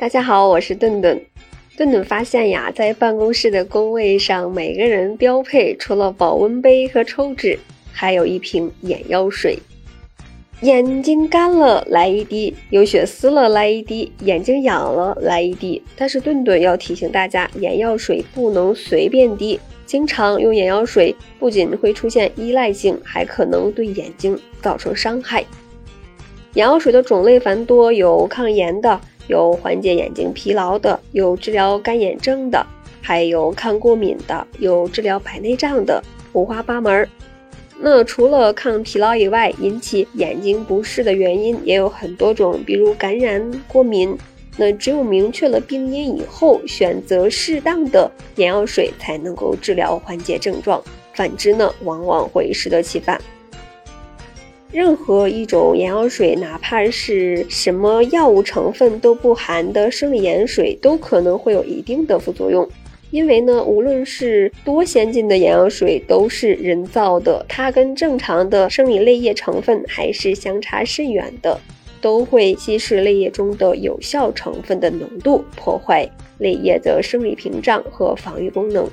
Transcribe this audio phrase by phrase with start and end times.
[0.00, 1.20] 大家好，我是顿顿。
[1.76, 7.58] 顿顿发现呀，在办公室的工位上，每个人标配除了保温杯和抽纸，
[7.92, 9.58] 还有一瓶眼药水。
[10.62, 15.82] 眼睛干了来一滴，有血丝了来一滴，眼睛痒了来一滴。
[15.94, 19.60] 但是顿顿要提醒大家，眼药水不能随便滴。
[19.84, 25.44] 经常用眼药水，不仅会出现依赖性，还可能对眼睛造成伤害。
[26.54, 28.98] 眼药水的种类繁多，有抗炎的。
[29.30, 32.66] 有缓解眼睛疲劳的，有治疗干眼症的，
[33.00, 36.02] 还有抗过敏的，有治疗白内障的，
[36.32, 37.08] 五花八门。
[37.78, 44.18] 那除了抗疲劳以外，引起眼睛不适的原因也有很多种，比如感染、过敏。
[44.56, 50.82] 那只有明确了病因以后，选择适当的眼药水才能够治疗缓解症状，
[51.14, 53.18] 反之呢，往往会适得其反。
[54.72, 62.68] 任何一种眼药水，哪怕是什么药物成分都不含的生理盐水，都可能会有一定的副作用。
[63.10, 71.58] 因为呢，无论是多先进的眼药水，都是人造的，它跟正常的生理泪液成分还是相差甚远的，
[72.00, 78.88] 都会稀释泪液中的有效成分的浓度，破坏泪液的生理屏障和防御功能。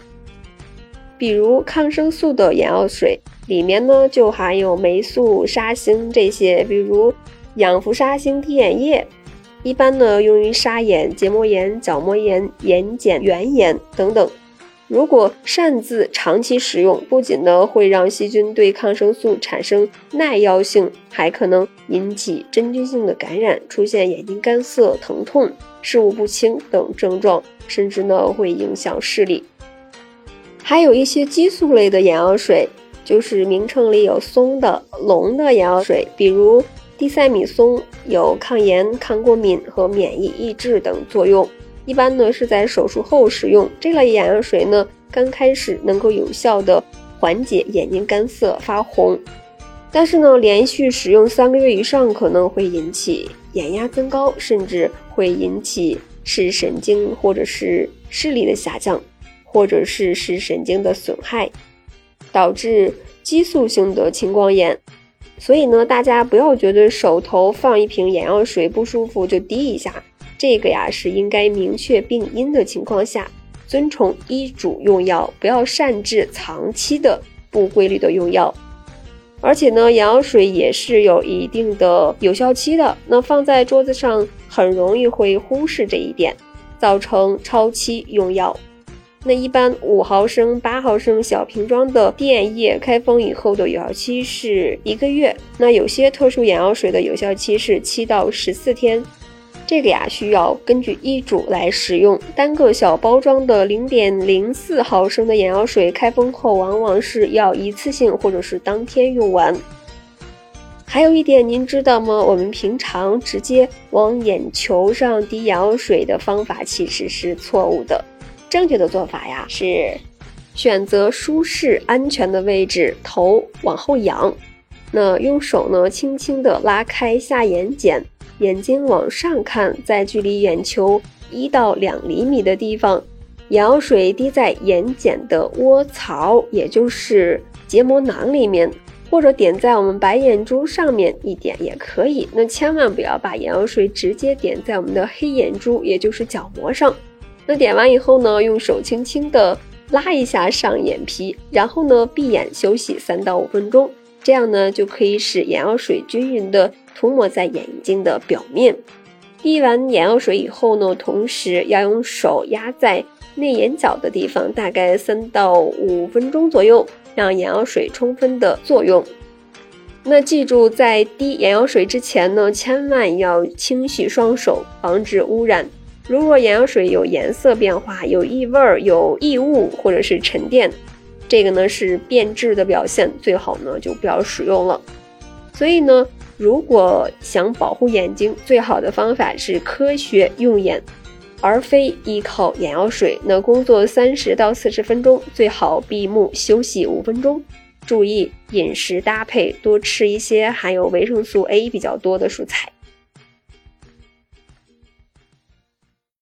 [1.20, 3.20] 比如抗生素的眼药水。
[3.48, 7.14] 里面呢就含有霉素、沙星这些，比如
[7.56, 9.08] 氧氟沙星滴眼液，
[9.64, 14.30] 一般呢用于沙眼、结膜炎、角膜炎、眼睑缘炎等等。
[14.90, 25.52] 如果擅自长期使用，不仅呢会让细菌对抗生素产生耐药性，还可能引起真菌性的感染，出现眼睛干涩、疼痛、
[25.82, 29.44] 视物不清等症状，甚至呢会影响视力。
[30.64, 32.68] 还有一些激素类的眼药水。
[33.08, 36.62] 就是名称里有松的龙的眼药水，比如
[36.98, 41.48] 地塞米松，有抗炎、抗过敏和免疫抑制等作用。
[41.86, 46.84] 一般呢是在手术后使用这类眼药水呢，刚开始能够有效的
[47.18, 49.18] 缓解眼睛干涩发红，
[49.90, 59.02] 但是呢连续使用三个月以上可能会引起眼压增高，甚至会引起视神经或者是视力的下降，
[59.46, 61.50] 或者是视神经的损害。
[62.38, 62.94] 导致
[63.24, 64.78] 激素性的青光眼，
[65.40, 69.92] 所以呢，大家不要觉得手头放一瓶眼药水不舒服就滴一下，
[70.38, 73.28] 这个呀是应该明确病因的情况下，
[73.66, 78.54] 遵从医嘱用药，不要擅自长期的不规律的用药。
[79.42, 86.36] 而且呢，眼药水也是有一定的有效期的，那放在桌子上很容易会忽视这一点，
[86.78, 88.56] 造成超期用药。
[89.24, 95.36] 那一般五毫升、八毫升小瓶装的滴眼液开封以后的有效期是一个月。
[95.58, 99.04] 那有些特殊眼药水的有效期是七到十四天。
[99.66, 102.18] 这个呀需要根据医嘱来使用。
[102.34, 109.54] 单个小包装的零点零四毫升的眼药水开封后，往往是要一次性或者是当天用完。
[110.86, 112.24] 还有一点您知道吗？
[112.24, 118.02] 我们平常直接往眼球上滴眼药水的方法其实是错误的。
[118.50, 119.92] 正确的做法呀是
[120.56, 124.34] 选择舒适安全的位置，头往后仰，
[124.92, 128.02] 那用手呢轻轻的拉开下眼睑，
[128.40, 133.04] 眼睛往上看，在距离眼球一到两厘米的地方，
[133.50, 138.72] 眼药水滴在眼睑的窝槽，也就是结膜囊里面，
[139.12, 142.28] 或者点在我们白眼珠上面一点也可以。
[142.34, 146.96] 那千万不要把眼药水直接点在我们的黑眼珠，也就是角膜上。
[147.48, 149.58] 那点完以后呢，用手轻轻的
[149.92, 153.90] 拉一下上眼皮，然后呢闭眼休息三到五分钟，
[154.22, 158.76] 这样呢就可以使眼药水均匀的涂抹在眼睛的表面。
[159.42, 163.02] 滴完眼药水以后呢，同时要用手压在
[163.36, 166.86] 内眼角的地方，大概三到五分钟左右，
[167.16, 169.02] 让眼药水充分的作用。
[170.04, 175.70] 那记住，在滴眼药水之前呢，千万要清洗双手，防止污染。
[176.08, 180.72] 如果眼药水有颜色变化、有异味、有异物或者是沉淀，
[181.28, 184.80] 这个呢是变质的表现，最好呢就不要使用了。
[185.54, 186.08] 所以呢，
[186.38, 190.82] 如果想保护眼睛，最好的方法是科学用眼，
[191.42, 193.20] 而非依靠眼药水。
[193.26, 197.44] 那工作三十到四十分钟，最好闭目休息五分钟，
[197.86, 202.70] 注意饮食搭配，多吃一些含有维生素 A 比较多的蔬菜。